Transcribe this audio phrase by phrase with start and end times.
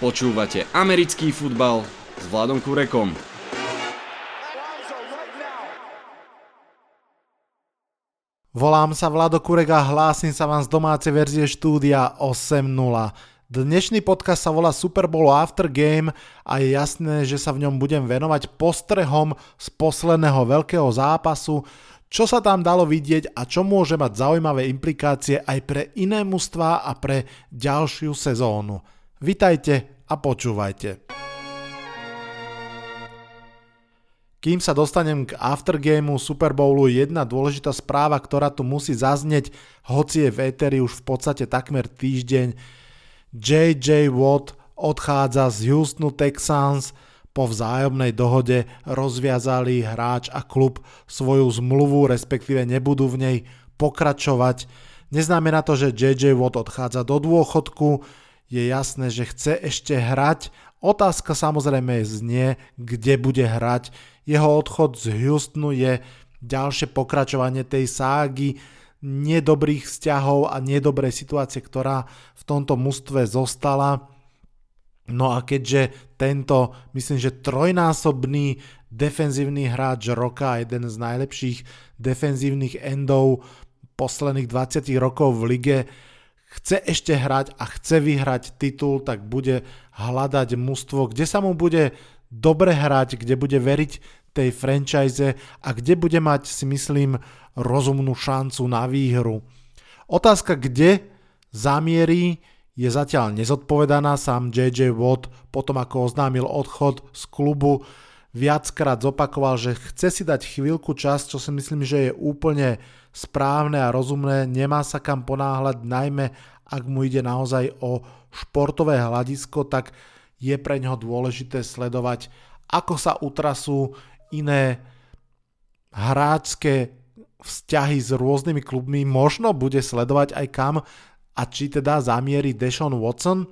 [0.00, 1.84] Počúvate americký futbal
[2.16, 3.12] s Vladom Kurekom.
[8.56, 12.64] Volám sa Vlado Kurek a hlásim sa vám z domácej verzie štúdia 8.0.
[13.52, 16.08] Dnešný podcast sa volá Super Bowl After Game
[16.48, 21.60] a je jasné, že sa v ňom budem venovať postrehom z posledného veľkého zápasu,
[22.08, 26.88] čo sa tam dalo vidieť a čo môže mať zaujímavé implikácie aj pre iné mužstva
[26.88, 28.80] a pre ďalšiu sezónu.
[29.20, 31.04] Vitajte a počúvajte.
[34.40, 39.52] Kým sa dostanem k aftergameu Super Bowlu, jedna dôležitá správa, ktorá tu musí zaznieť,
[39.84, 42.56] hoci je v Eteri už v podstate takmer týždeň.
[43.36, 46.96] JJ Watt odchádza z Houstonu Texans,
[47.36, 53.36] po vzájomnej dohode rozviazali hráč a klub svoju zmluvu, respektíve nebudú v nej
[53.76, 54.64] pokračovať.
[55.12, 58.00] Neznamená to, že JJ Watt odchádza do dôchodku,
[58.50, 60.50] je jasné, že chce ešte hrať.
[60.82, 63.94] Otázka samozrejme znie, kde bude hrať
[64.30, 65.98] jeho odchod z Houstonu je
[66.40, 68.48] ďalšie pokračovanie tej ságy
[69.00, 72.04] nedobrých vzťahov a nedobrej situácie, ktorá
[72.36, 74.06] v tomto mústve zostala.
[75.08, 78.60] No a keďže tento, myslím, že trojnásobný
[78.92, 81.58] defenzívny hráč roka jeden z najlepších
[81.96, 83.42] defenzívnych endov
[83.96, 85.78] posledných 20 rokov v lige
[86.50, 89.62] chce ešte hrať a chce vyhrať titul, tak bude
[89.94, 91.94] hľadať mužstvo, kde sa mu bude
[92.30, 93.92] dobre hrať, kde bude veriť
[94.34, 97.18] tej franchise a kde bude mať, si myslím,
[97.54, 99.42] rozumnú šancu na výhru.
[100.10, 101.06] Otázka, kde
[101.54, 102.42] zamierí,
[102.78, 104.16] je zatiaľ nezodpovedaná.
[104.16, 107.84] Sám JJ Watt potom ako oznámil odchod z klubu
[108.30, 112.78] viackrát zopakoval, že chce si dať chvíľku čas, čo si myslím, že je úplne
[113.10, 114.46] správne a rozumné.
[114.46, 116.26] Nemá sa kam ponáhľať, najmä
[116.70, 119.90] ak mu ide naozaj o športové hľadisko, tak
[120.38, 122.30] je pre ňoho dôležité sledovať,
[122.70, 123.98] ako sa utrasú
[124.30, 124.78] iné
[125.90, 126.94] hráčské
[127.42, 130.74] vzťahy s rôznymi klubmi, možno bude sledovať aj kam
[131.34, 133.48] a či teda zamieri Deshaun Watson.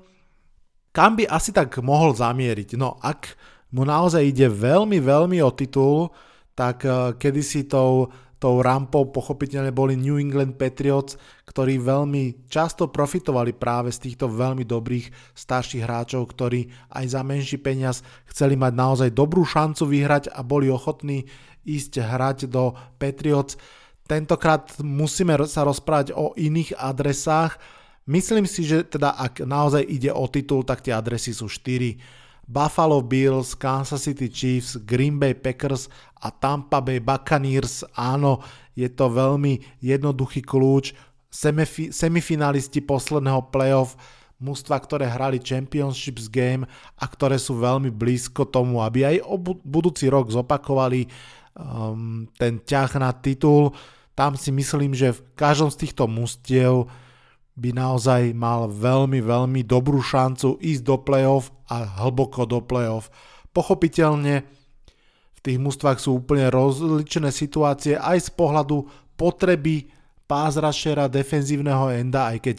[0.94, 2.78] Kam by asi tak mohol zamieriť?
[2.78, 3.34] No ak
[3.74, 6.14] mu naozaj ide veľmi, veľmi o titul,
[6.56, 13.50] tak uh, kedysi tou tou rampou pochopiteľne boli New England Patriots, ktorí veľmi často profitovali
[13.50, 19.10] práve z týchto veľmi dobrých starších hráčov, ktorí aj za menší peniaz chceli mať naozaj
[19.10, 21.26] dobrú šancu vyhrať a boli ochotní
[21.66, 23.58] ísť hrať do Patriots.
[24.06, 27.60] Tentokrát musíme sa rozprávať o iných adresách.
[28.08, 33.04] Myslím si, že teda ak naozaj ide o titul, tak tie adresy sú 4 Buffalo
[33.04, 35.92] Bills, Kansas City Chiefs, Green Bay Packers
[36.24, 37.84] a Tampa Bay Buccaneers.
[37.92, 38.40] Áno,
[38.72, 40.96] je to veľmi jednoduchý kľúč.
[41.28, 44.00] Semifi- semifinalisti posledného playoff,
[44.40, 46.64] mužstva, ktoré hrali Championships game
[46.96, 51.04] a ktoré sú veľmi blízko tomu, aby aj o budúci rok zopakovali
[51.52, 53.76] um, ten ťah na titul.
[54.16, 56.88] Tam si myslím, že v každom z týchto mustiev
[57.58, 63.10] by naozaj mal veľmi, veľmi dobrú šancu ísť do play-off a hlboko do play-off.
[63.50, 64.46] Pochopiteľne
[65.34, 68.86] v tých mústvách sú úplne rozličné situácie aj z pohľadu
[69.18, 69.90] potreby
[70.30, 72.56] pázrašera defenzívneho enda, aj keď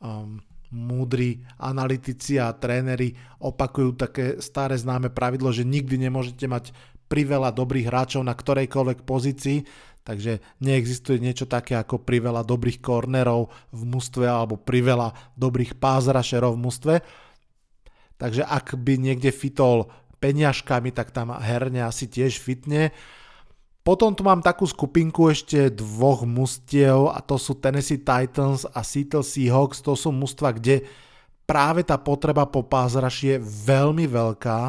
[0.00, 0.40] um,
[0.72, 3.12] múdri analytici a tréneri
[3.42, 6.72] opakujú také staré známe pravidlo, že nikdy nemôžete mať
[7.10, 9.66] priveľa dobrých hráčov na ktorejkoľvek pozícii,
[10.00, 16.62] Takže neexistuje niečo také ako priveľa dobrých kornerov v mústve alebo priveľa dobrých pázrašerov v
[16.64, 16.94] mústve.
[18.16, 22.92] Takže ak by niekde fitol peňažkami, tak tam herne asi tiež fitne.
[23.80, 29.24] Potom tu mám takú skupinku ešte dvoch mustiev a to sú Tennessee Titans a Seattle
[29.24, 29.80] Seahawks.
[29.80, 30.84] To sú mustva, kde
[31.48, 34.60] práve tá potreba po pázraši je veľmi veľká.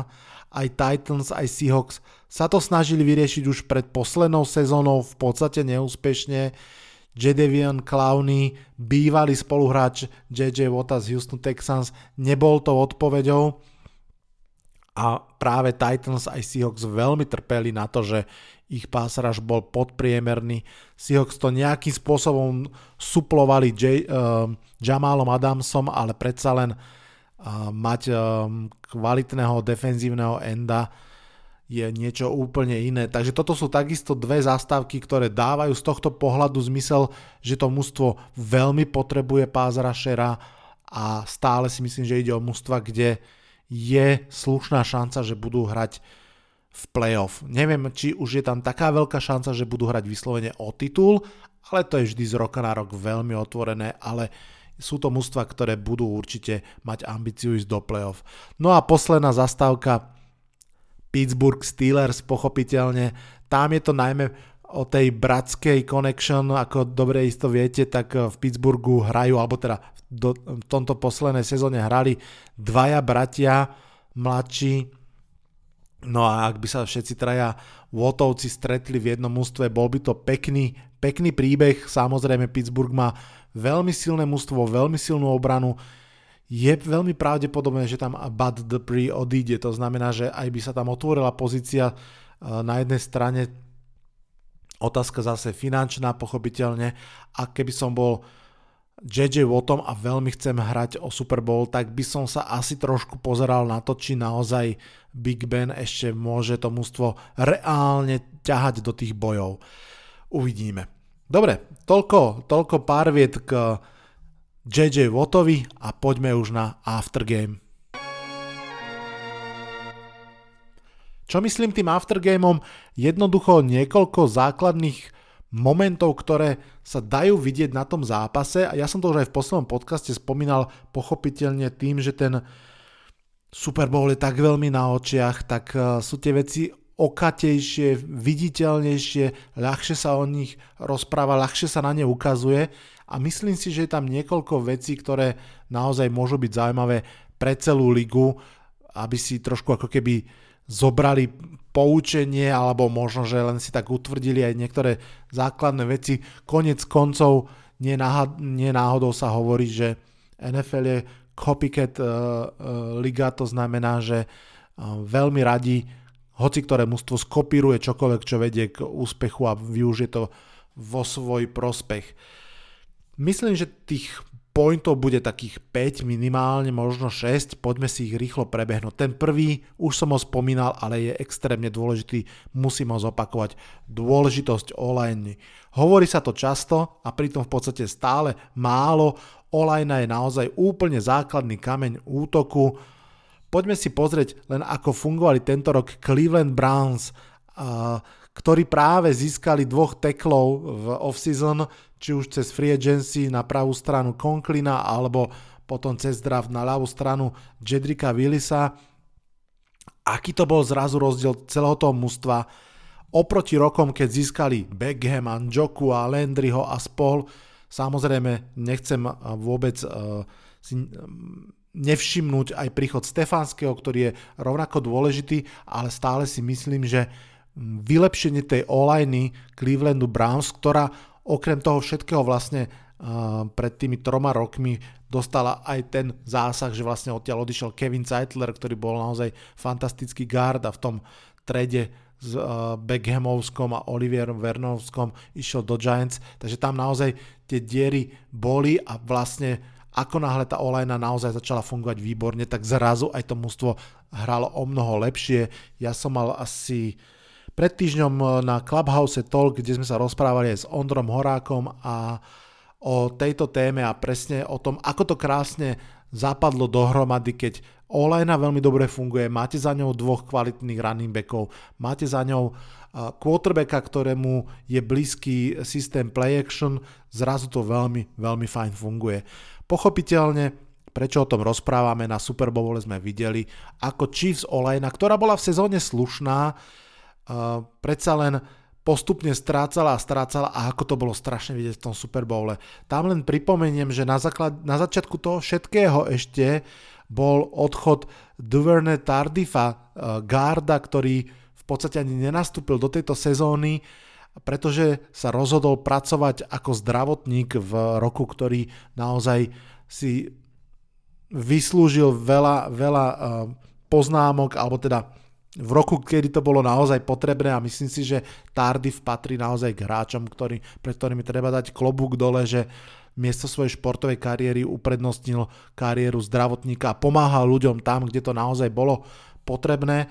[0.52, 2.00] Aj Titans, aj Seahawks
[2.31, 6.56] sa to snažili vyriešiť už pred poslednou sezónou v podstate neúspešne.
[7.12, 13.60] Jadavion Clowney, bývalý spoluhráč JJ Watta z Houston Texans, nebol to odpoveďou
[14.95, 18.24] a práve Titans aj Seahawks veľmi trpeli na to, že
[18.72, 20.63] ich pásraž bol podpriemerný.
[20.95, 24.48] Seahawks to nejakým spôsobom suplovali J, uh,
[24.80, 28.48] Jamalom Adamsom, ale predsa len uh, mať uh,
[28.88, 30.88] kvalitného defenzívneho enda
[31.71, 33.07] je niečo úplne iné.
[33.07, 37.07] Takže toto sú takisto dve zastávky, ktoré dávajú z tohto pohľadu zmysel,
[37.39, 40.35] že to mužstvo veľmi potrebuje pázra Šera
[40.91, 43.23] a stále si myslím, že ide o mužstva, kde
[43.71, 46.03] je slušná šanca, že budú hrať
[46.75, 47.39] v playoff.
[47.47, 51.24] Neviem, či už je tam taká veľká šanca, že budú hrať vyslovene o titul,
[51.71, 54.27] ale to je vždy z roka na rok veľmi otvorené, ale
[54.75, 58.27] sú to mužstva, ktoré budú určite mať ambíciu ísť do playoff.
[58.59, 60.12] No a posledná zastávka
[61.12, 63.12] Pittsburgh Steelers, pochopiteľne.
[63.52, 64.31] Tam je to najmä
[64.72, 70.31] o tej bratskej connection, ako dobre isto viete, tak v Pittsburghu hrajú, alebo teda do,
[70.36, 72.16] v tomto poslednej sezóne hrali
[72.56, 73.68] dvaja bratia
[74.16, 74.88] mladší,
[76.08, 77.56] no a ak by sa všetci traja
[77.92, 83.12] Wotovci stretli v jednom ústve, bol by to pekný, pekný príbeh, samozrejme Pittsburgh má
[83.52, 85.75] veľmi silné mužstvo, veľmi silnú obranu.
[86.51, 90.92] Je veľmi pravdepodobné, že tam Bud Dupree odíde, to znamená, že aj by sa tam
[90.92, 91.94] otvorila pozícia e,
[92.44, 93.42] na jednej strane
[94.83, 96.92] otázka zase finančná, pochopiteľne,
[97.39, 98.27] a keby som bol
[99.01, 103.24] JJ Wattom a veľmi chcem hrať o Super Bowl, tak by som sa asi trošku
[103.24, 104.75] pozeral na to, či naozaj
[105.15, 109.63] Big Ben ešte môže to mústvo reálne ťahať do tých bojov.
[110.36, 110.86] Uvidíme.
[111.31, 113.80] Dobre, toľko, toľko pár viet k
[114.62, 117.58] JJ Wattovi a poďme už na aftergame.
[121.25, 122.62] Čo myslím tým aftergameom?
[122.94, 125.00] Jednoducho niekoľko základných
[125.50, 129.36] momentov, ktoré sa dajú vidieť na tom zápase a ja som to už aj v
[129.36, 132.46] poslednom podcaste spomínal pochopiteľne tým, že ten
[133.50, 136.69] Super Bowl je tak veľmi na očiach, tak eh, sú tie veci
[137.02, 142.69] okatejšie, viditeľnejšie, ľahšie sa o nich rozpráva, ľahšie sa na ne ukazuje
[143.12, 145.36] a myslím si, že je tam niekoľko vecí, ktoré
[145.68, 147.04] naozaj môžu byť zaujímavé
[147.36, 148.31] pre celú ligu,
[148.96, 150.24] aby si trošku ako keby
[150.72, 151.28] zobrali
[151.75, 154.92] poučenie alebo možno, že len si tak utvrdili aj niektoré
[155.36, 156.24] základné veci.
[156.48, 157.52] Konec koncov
[157.84, 158.00] nie,
[158.40, 160.00] nie náhodou sa hovorí, že
[160.40, 161.00] NFL je
[161.36, 162.12] copycat uh, uh,
[163.00, 165.84] liga, to znamená, že uh, veľmi radi
[166.42, 170.24] hoci ktoré mužstvo skopíruje čokoľvek, čo vedie k úspechu a využije to
[170.74, 172.06] vo svoj prospech.
[173.19, 174.08] Myslím, že tých
[174.52, 178.94] pointov bude takých 5 minimálne, možno 6, poďme si ich rýchlo prebehnúť.
[178.96, 183.56] Ten prvý, už som ho spomínal, ale je extrémne dôležitý, musím ho zopakovať.
[183.88, 185.40] Dôležitosť online.
[185.80, 189.16] Hovorí sa to často a pritom v podstate stále málo.
[189.56, 192.75] Online je naozaj úplne základný kameň útoku
[193.52, 197.12] Poďme si pozrieť len ako fungovali tento rok Cleveland Browns,
[198.31, 201.68] ktorí práve získali dvoch teklov v off-season,
[202.00, 205.28] či už cez free agency na pravú stranu Conklina, alebo
[205.68, 208.75] potom cez draft na ľavú stranu Jedrika Willisa.
[210.07, 212.48] Aký to bol zrazu rozdiel celého toho mužstva
[213.12, 217.27] oproti rokom, keď získali Beckham, Njoku a Landryho a spol.
[217.68, 219.00] Samozrejme, nechcem
[219.39, 220.24] vôbec uh,
[220.60, 227.07] si, um, nevšimnúť aj príchod Stefanského, ktorý je rovnako dôležitý, ale stále si myslím, že
[227.59, 230.88] vylepšenie tej olajny Clevelandu Browns, ktorá
[231.27, 234.80] okrem toho všetkého vlastne uh, pred tými troma rokmi
[235.12, 240.63] dostala aj ten zásah, že vlastne odtiaľ odišiel Kevin Zeitler, ktorý bol naozaj fantastický guard
[240.63, 240.95] a v tom
[241.44, 247.18] trede s uh, Beckhamovskom a Olivier Vernovskom išiel do Giants, takže tam naozaj
[247.50, 249.59] tie diery boli a vlastne
[249.92, 253.75] ako náhle tá olejna naozaj začala fungovať výborne, tak zrazu aj to mužstvo
[254.24, 255.51] hralo o mnoho lepšie.
[255.83, 256.95] Ja som mal asi
[257.62, 262.18] pred týždňom na Clubhouse Talk, kde sme sa rozprávali aj s Ondrom Horákom a
[262.81, 265.78] o tejto téme a presne o tom, ako to krásne
[266.10, 267.62] zapadlo dohromady, keď
[267.94, 272.50] Olajna veľmi dobre funguje, máte za ňou dvoch kvalitných running backov, máte za ňou
[273.22, 276.82] quarterbacka, ktorému je blízky systém play action,
[277.13, 279.22] zrazu to veľmi, veľmi fajn funguje.
[279.70, 280.50] Pochopiteľne,
[280.89, 283.46] prečo o tom rozprávame, na Super Bowl sme videli,
[283.86, 286.58] ako Chiefs Olejna, ktorá bola v sezóne slušná,
[287.79, 288.33] predsa len
[288.81, 292.57] postupne strácala a strácala a ako to bolo strašne vidieť v tom Super Bowle.
[292.89, 296.65] Tam len pripomeniem, že na, základ, na začiatku toho všetkého ešte
[297.05, 298.09] bol odchod
[298.41, 303.85] Duverne Tardifa, uh, Garda, ktorý v podstate ani nenastúpil do tejto sezóny,
[304.41, 309.51] pretože sa rozhodol pracovať ako zdravotník v roku, ktorý naozaj
[309.91, 310.31] si
[311.31, 313.17] vyslúžil veľa, veľa eh,
[313.91, 315.11] poznámok, alebo teda
[315.51, 318.24] v roku, kedy to bolo naozaj potrebné a myslím si, že
[318.55, 322.72] Tardif patrí naozaj k hráčom, ktorý, pred ktorými treba dať klobúk dole, že
[323.20, 329.03] miesto svojej športovej kariéry uprednostnil kariéru zdravotníka a pomáhal ľuďom tam, kde to naozaj bolo
[329.43, 330.08] potrebné.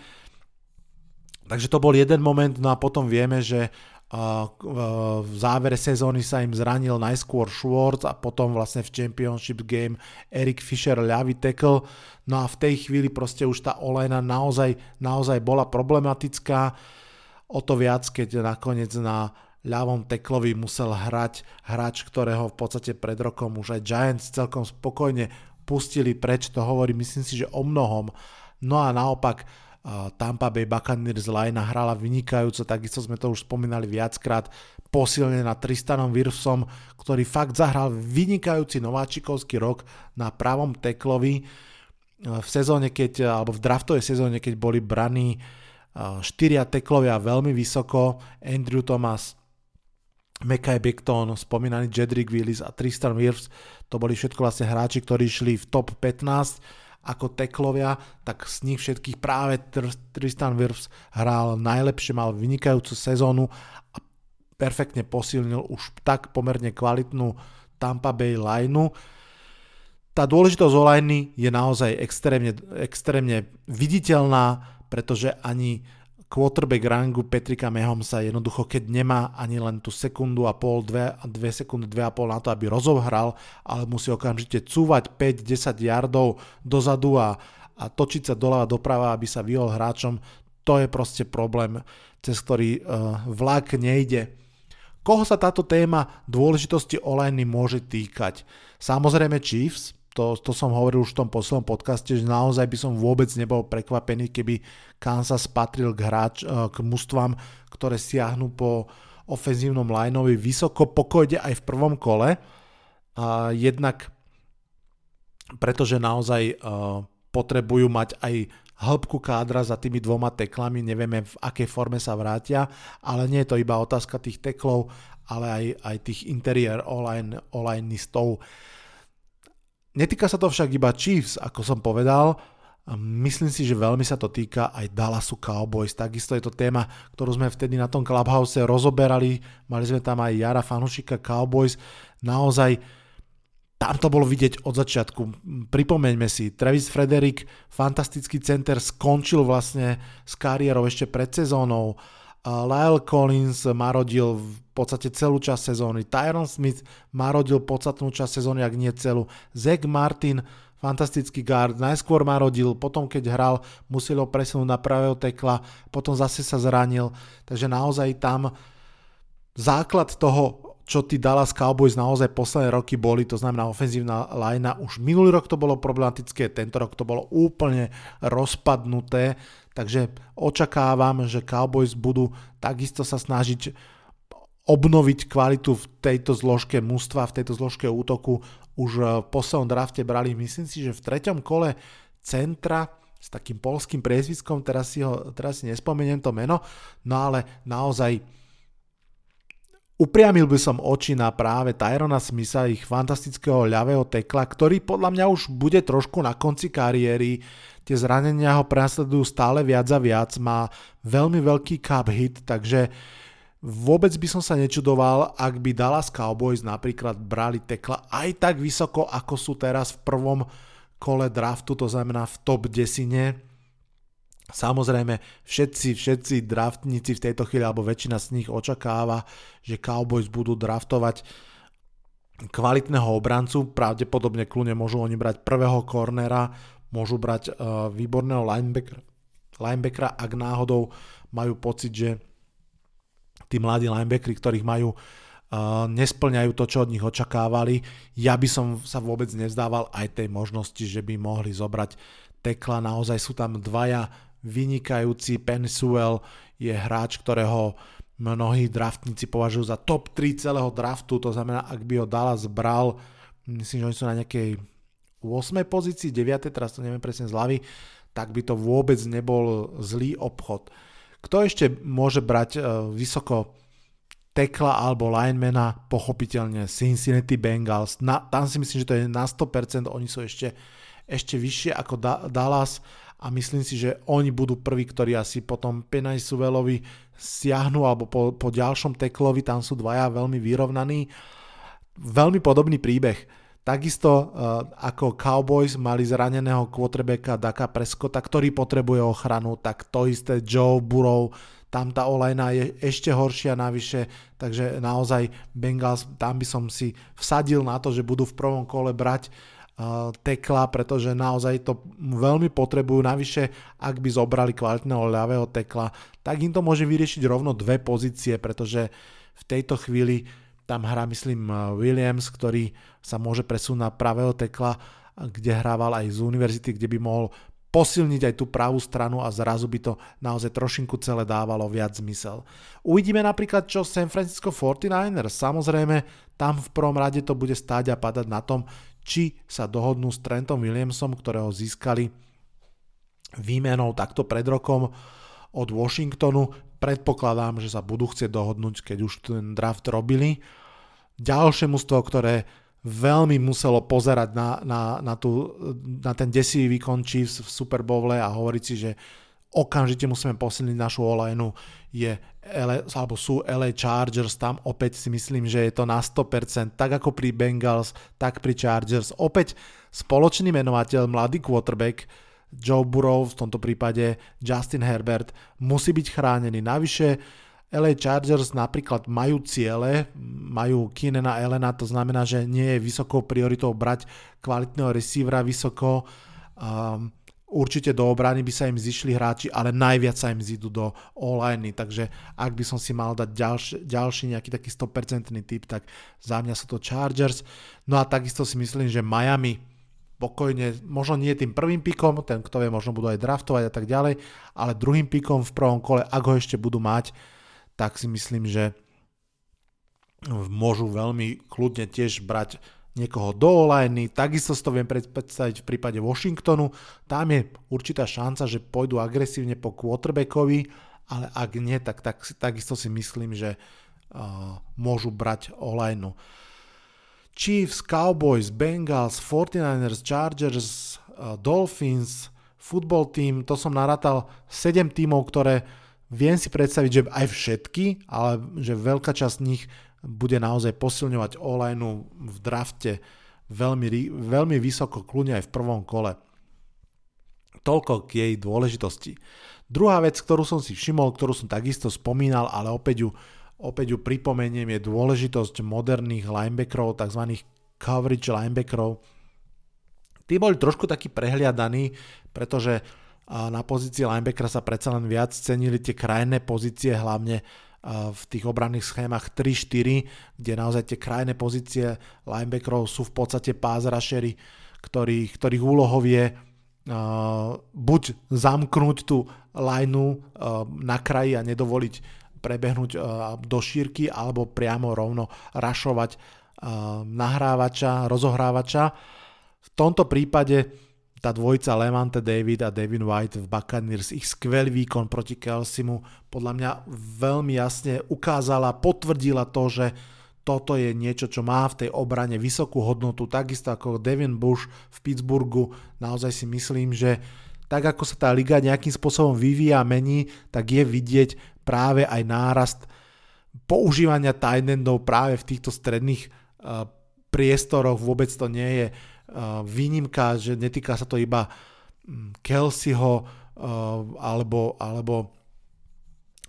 [1.48, 3.72] Takže to bol jeden moment, no a potom vieme, že
[4.10, 10.02] v závere sezóny sa im zranil najskôr Schwartz a potom vlastne v Championship Game
[10.34, 11.86] Eric Fisher ľavý tackle.
[12.26, 16.74] No a v tej chvíli proste už tá olejna naozaj, naozaj bola problematická.
[17.46, 19.30] O to viac, keď nakoniec na
[19.62, 25.30] ľavom teklovi musel hrať hráč, ktorého v podstate pred rokom už aj Giants celkom spokojne
[25.62, 28.10] pustili preč, to hovorí myslím si, že o mnohom.
[28.58, 29.46] No a naopak
[30.20, 34.52] Tampa Bay Buccaneers line hrala vynikajúco, takisto sme to už spomínali viackrát,
[34.92, 36.68] posilnená Tristanom Wirfsom,
[37.00, 39.88] ktorý fakt zahral vynikajúci nováčikovský rok
[40.20, 41.48] na pravom teklovi.
[42.20, 45.40] V sezóne, keď, alebo v draftovej sezóne, keď boli braní
[46.20, 49.32] štyria teklovia veľmi vysoko, Andrew Thomas,
[50.44, 53.48] Mekai Beckton, spomínaný Jedrick Willis a Tristan Wirfs,
[53.88, 57.96] to boli všetko vlastne hráči, ktorí šli v top 15 ako teklovia,
[58.28, 59.56] tak z nich všetkých práve
[60.12, 63.48] Tristan Wirfs hral najlepšie, mal vynikajúcu sezónu
[63.94, 63.96] a
[64.60, 67.32] perfektne posilnil už tak pomerne kvalitnú
[67.80, 68.92] Tampa Bay lineu.
[70.12, 70.84] Tá dôležitosť o
[71.40, 74.60] je naozaj extrémne, extrémne viditeľná,
[74.92, 75.86] pretože ani
[76.30, 81.50] quarterback rangu Petrika Mahomesa jednoducho, keď nemá ani len tú sekundu a pol, dve, dve
[81.50, 83.34] sekundy, dve a pol na to, aby rozohral,
[83.66, 87.34] ale musí okamžite cúvať 5-10 yardov dozadu a,
[87.74, 90.22] a točiť sa doľava doprava, aby sa vyhol hráčom,
[90.62, 91.82] to je proste problém,
[92.22, 94.30] cez ktorý uh, vlak nejde.
[95.02, 98.46] Koho sa táto téma dôležitosti online môže týkať?
[98.78, 102.92] Samozrejme Chiefs, to, to som hovoril už v tom poslednom podcaste, že naozaj by som
[102.98, 104.58] vôbec nebol prekvapený, keby
[104.98, 107.38] Kansas patril k, hráč, e, k mústvám,
[107.70, 108.90] ktoré siahnu po
[109.30, 112.34] ofenzívnom lineovi vysoko, pokojde aj v prvom kole.
[113.14, 114.10] A jednak
[115.58, 117.02] pretože naozaj uh,
[117.34, 118.34] potrebujú mať aj
[118.80, 122.70] hĺbku kádra za tými dvoma teklami, nevieme v akej forme sa vrátia,
[123.02, 124.88] ale nie je to iba otázka tých teklov,
[125.28, 128.40] ale aj, aj tých interiér online, onlineistov.
[130.00, 132.40] Netýka sa to však iba Chiefs, ako som povedal,
[132.98, 135.94] Myslím si, že veľmi sa to týka aj Dallasu Cowboys.
[135.94, 139.38] Takisto je to téma, ktorú sme vtedy na tom Clubhouse rozoberali.
[139.70, 141.78] Mali sme tam aj Jara Fanušika Cowboys.
[142.26, 142.82] Naozaj
[143.78, 145.22] tam to bolo vidieť od začiatku.
[145.70, 151.94] Pripomeňme si, Travis Frederick, fantastický center, skončil vlastne s kariérou ešte pred sezónou.
[152.44, 156.08] Lyle Collins marodil v podstate celú časť sezóny.
[156.08, 156.80] Tyron Smith
[157.12, 159.28] marodil podstatnú časť sezóny, ak nie celú.
[159.52, 160.40] Zach Martin,
[160.80, 163.56] fantastický guard, najskôr marodil, potom keď hral,
[163.92, 165.60] musel ho presunúť na pravého tekla,
[165.92, 167.12] potom zase sa zranil.
[167.44, 168.56] Takže naozaj tam
[169.52, 174.98] základ toho, čo tí Dallas Cowboys naozaj posledné roky boli, to znamená ofenzívna lajna, už
[174.98, 177.94] minulý rok to bolo problematické, tento rok to bolo úplne
[178.24, 179.38] rozpadnuté,
[179.70, 183.70] Takže očakávam, že Cowboys budú takisto sa snažiť
[184.66, 188.42] obnoviť kvalitu v tejto zložke mústva, v tejto zložke útoku.
[188.78, 191.74] Už v poslednom drafte brali, myslím si, že v treťom kole
[192.22, 192.86] centra
[193.20, 196.64] s takým polským priezviskom, teraz si, ho, teraz si nespomeniem to meno,
[197.04, 198.16] no ale naozaj
[200.00, 205.24] upriamil by som oči na práve Tyrona Smitha, ich fantastického ľavého tekla, ktorý podľa mňa
[205.28, 207.44] už bude trošku na konci kariéry
[207.90, 210.70] tie zranenia ho prenasledujú stále viac a viac, má
[211.02, 212.86] veľmi veľký cup hit, takže
[213.58, 219.10] vôbec by som sa nečudoval, ak by Dallas Cowboys napríklad brali tekla aj tak vysoko,
[219.10, 220.40] ako sú teraz v prvom
[221.02, 223.49] kole draftu, to znamená v top desine.
[224.50, 229.24] Samozrejme, všetci, všetci draftníci v tejto chvíli, alebo väčšina z nich očakáva,
[229.62, 231.22] že Cowboys budú draftovať
[232.48, 236.48] kvalitného obrancu, pravdepodobne kľudne môžu oni brať prvého kornera,
[236.88, 239.00] môžu brať uh, výborného linebackera,
[239.60, 240.88] linebackera, ak náhodou
[241.36, 242.10] majú pocit, že
[243.52, 247.84] tí mladí linebackeri, ktorých majú, uh, nesplňajú to, čo od nich očakávali.
[248.16, 251.94] Ja by som sa vôbec nevzdával aj tej možnosti, že by mohli zobrať
[252.40, 252.80] tekla.
[252.80, 254.08] Naozaj sú tam dvaja
[254.44, 255.40] vynikajúci.
[255.40, 256.20] Pensuel
[256.60, 257.76] je hráč, ktorého
[258.20, 263.00] mnohí draftníci považujú za top 3 celého draftu, to znamená, ak by ho Dallas bral,
[263.48, 264.60] myslím, že oni sú na nejakej
[265.24, 265.64] 8.
[265.64, 266.52] pozícii, 9.
[266.52, 267.64] teraz to neviem presne z hlavy,
[268.12, 270.68] tak by to vôbec nebol zlý obchod.
[271.20, 273.56] Kto ešte môže brať uh, vysoko
[274.32, 278.00] tekla alebo linemana, pochopiteľne Cincinnati Bengals.
[278.00, 280.56] Na, tam si myslím, že to je na 100%, oni sú ešte,
[281.04, 282.80] ešte vyššie ako da, Dallas
[283.20, 286.80] a myslím si, že oni budú prví, ktorí asi potom Penaj Suvelovi
[287.20, 291.04] siahnu alebo po, po ďalšom teklovi, tam sú dvaja veľmi vyrovnaní.
[292.00, 293.28] Veľmi podobný príbeh.
[293.60, 294.24] Takisto uh,
[294.72, 301.28] ako Cowboys mali zraneného quarterbacka Daka Prescotta, ktorý potrebuje ochranu, tak to isté Joe Burrow,
[301.68, 304.08] tam tá olajna je ešte horšia navyše,
[304.40, 308.96] takže naozaj Bengals, tam by som si vsadil na to, že budú v prvom kole
[308.96, 309.59] brať uh,
[310.20, 313.00] tekla, pretože naozaj to veľmi potrebujú.
[313.00, 313.48] Navyše,
[313.80, 315.88] ak by zobrali kvalitného ľavého tekla,
[316.20, 318.92] tak im to môže vyriešiť rovno dve pozície, pretože
[319.36, 320.28] v tejto chvíli
[320.68, 322.70] tam hrá, myslím, Williams, ktorý
[323.00, 324.76] sa môže presunúť na pravého tekla,
[325.16, 327.26] kde hrával aj z univerzity, kde by mohol
[327.70, 332.42] posilniť aj tú pravú stranu a zrazu by to naozaj trošinku celé dávalo viac zmysel.
[332.82, 335.38] Uvidíme napríklad, čo San Francisco 49ers.
[335.38, 336.02] Samozrejme,
[336.34, 338.66] tam v prvom rade to bude stáť a padať na tom,
[339.04, 342.12] či sa dohodnú s Trentom Williamsom, ktorého získali
[343.38, 344.90] výmenou takto pred rokom
[345.54, 346.50] od Washingtonu.
[346.80, 350.40] Predpokladám, že sa budú chcieť dohodnúť, keď už ten draft robili
[351.20, 352.48] ďalšie mužstvo, ktoré
[352.80, 355.52] veľmi muselo pozerať na, na, na, tú,
[355.84, 358.96] na ten desivý výkon Chiefs v Super Bowle a hovoriť si, že
[359.50, 361.50] okamžite musíme posilniť našu olajnu
[361.90, 366.78] je LA, alebo sú LA Chargers, tam opäť si myslím, že je to na 100%,
[366.78, 369.10] tak ako pri Bengals, tak pri Chargers.
[369.18, 369.58] Opäť
[369.90, 372.06] spoločný menovateľ, mladý quarterback,
[372.50, 375.30] Joe Burrow, v tomto prípade Justin Herbert,
[375.62, 376.58] musí byť chránený.
[376.62, 377.08] Navyše,
[377.70, 380.10] LA Chargers napríklad majú ciele,
[380.50, 384.10] majú Kinena Elena, to znamená, že nie je vysokou prioritou brať
[384.42, 386.02] kvalitného receivera vysoko.
[386.58, 387.14] Um,
[387.50, 391.74] určite do obrany by sa im zišli hráči, ale najviac sa im zídu do online,
[391.74, 392.06] takže
[392.38, 395.84] ak by som si mal dať ďalší, ďalší nejaký taký 100% typ, tak
[396.22, 397.42] za mňa sú to Chargers.
[397.90, 399.58] No a takisto si myslím, že Miami
[400.20, 403.88] pokojne, možno nie tým prvým pikom, ten kto vie, možno budú aj draftovať a tak
[403.88, 404.20] ďalej,
[404.52, 407.16] ale druhým pikom v prvom kole, ak ho ešte budú mať,
[407.74, 408.76] tak si myslím, že
[410.28, 412.60] môžu veľmi kľudne tiež brať
[412.98, 416.74] niekoho do olajny, takisto si to viem predstaviť v prípade Washingtonu,
[417.06, 420.66] tam je určitá šanca, že pôjdu agresívne po quarterbackovi,
[421.10, 426.14] ale ak nie, tak, tak takisto si myslím, že uh, môžu brať olajnu.
[427.34, 435.62] Chiefs, Cowboys, Bengals, 49ers, Chargers, uh, Dolphins, football team, to som narátal 7 tímov, ktoré
[436.10, 439.62] Viem si predstaviť, že aj všetky, ale že veľká časť z nich
[440.00, 442.92] bude naozaj posilňovať online v drafte
[443.52, 446.16] veľmi, veľmi vysoko, kľudne aj v prvom kole.
[447.60, 449.12] Toľko k jej dôležitosti.
[449.68, 453.10] Druhá vec, ktorú som si všimol, ktorú som takisto spomínal, ale opäť ju,
[453.60, 457.44] opäť ju pripomeniem, je dôležitosť moderných linebackerov, tzv.
[457.76, 458.98] coverage linebackerov.
[460.24, 461.92] Tí boli trošku takí prehliadaní,
[462.30, 462.80] pretože
[463.30, 467.42] na pozícii linebackera sa predsa len viac cenili tie krajné pozície, hlavne
[467.88, 471.96] v tých obranných schémach 3-4, kde naozaj tie krajné pozície
[472.28, 474.36] linebackerov sú v podstate pass rushery,
[474.84, 479.24] ktorých, ktorých úlohou je uh, buď zamknúť tú
[479.56, 481.94] lineu uh, na kraji a nedovoliť
[482.44, 483.02] prebehnúť uh,
[483.40, 486.40] do šírky, alebo priamo rovno rašovať
[487.08, 488.92] nahrávača, rozohrávača.
[489.64, 490.68] V tomto prípade
[491.20, 496.00] tá dvojica Levante David a Devin White v Buccaneers, ich skvelý výkon proti Kelsimu
[496.32, 496.70] podľa mňa
[497.20, 499.86] veľmi jasne ukázala, potvrdila to, že
[500.40, 504.98] toto je niečo, čo má v tej obrane vysokú hodnotu, takisto ako Devin Bush v
[505.04, 505.76] Pittsburghu.
[506.00, 507.20] Naozaj si myslím, že
[507.68, 512.22] tak ako sa tá liga nejakým spôsobom vyvíja a mení, tak je vidieť práve aj
[512.24, 512.80] nárast
[513.68, 514.66] používania tight
[515.06, 516.26] práve v týchto stredných
[516.64, 516.88] uh,
[517.30, 518.00] priestoroch.
[518.00, 518.86] Vôbec to nie je
[519.64, 521.46] výnimka, že netýka sa to iba
[522.06, 523.26] mm, Kelseyho
[524.20, 525.36] alebo, alebo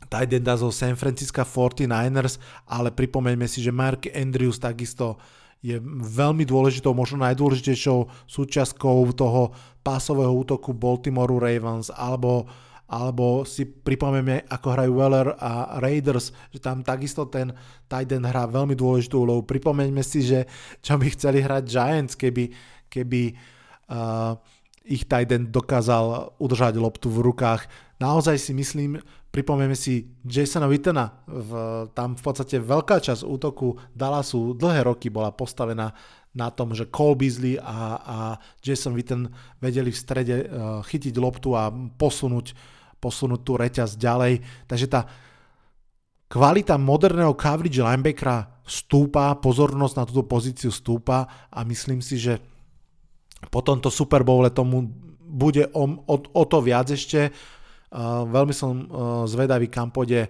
[0.07, 5.19] Tidenda zo San Francisco 49ers, ale pripomeňme si, že Mark Andrews takisto
[5.61, 9.53] je veľmi dôležitou, možno najdôležitejšou súčiastkou toho
[9.85, 12.49] pásového útoku Baltimore Ravens alebo
[12.91, 17.55] alebo si pripomeme, ako hrajú Weller a Raiders, že tam takisto ten
[17.87, 19.47] tight end hrá veľmi dôležitú úlohu.
[19.47, 20.43] Pripomeňme si, že
[20.83, 22.51] čo by chceli hrať Giants, keby,
[22.91, 23.33] keby
[23.87, 24.35] uh,
[24.83, 27.71] ich end dokázal udržať loptu v rukách.
[28.03, 28.99] Naozaj si myslím,
[29.31, 31.51] pripomeme si Jasona Wittena, v,
[31.95, 35.93] tam v podstate veľká časť útoku Dallasu dlhé roky bola postavená
[36.35, 38.17] na tom, že Cole Beasley a, a
[38.59, 39.31] Jason Witten
[39.63, 44.45] vedeli v strede uh, chytiť loptu a posunúť posunúť tú reťaz ďalej.
[44.69, 45.09] Takže tá
[46.29, 52.37] kvalita moderného coverage linebackera stúpa, pozornosť na túto pozíciu stúpa a myslím si, že
[53.49, 54.85] po tomto Super Bowle tomu
[55.31, 57.31] bude o, o, o to viac ešte.
[57.91, 58.85] Uh, veľmi som uh,
[59.25, 60.27] zvedavý, kam pôjde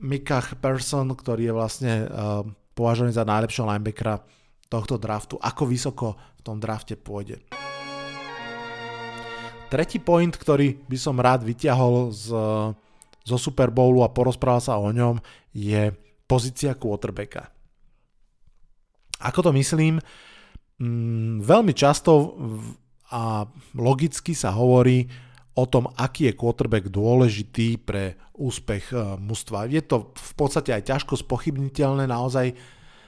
[0.00, 2.42] Mikach Person, ktorý je vlastne uh,
[2.74, 4.20] považovaný za najlepšieho linebackera
[4.66, 5.38] tohto draftu.
[5.38, 7.40] Ako vysoko v tom drafte pôjde.
[9.72, 12.30] Tretí point, ktorý by som rád vyťahol z,
[13.24, 15.18] zo Super Bowlu a porozprával sa o ňom,
[15.50, 15.90] je
[16.28, 17.48] pozícia quarterbacka.
[19.24, 19.98] Ako to myslím?
[20.84, 22.36] Mm, veľmi často
[23.08, 25.08] a logicky sa hovorí
[25.54, 29.70] o tom, aký je quarterback dôležitý pre úspech uh, mužstva.
[29.70, 32.52] Je to v podstate aj ťažko spochybniteľné, naozaj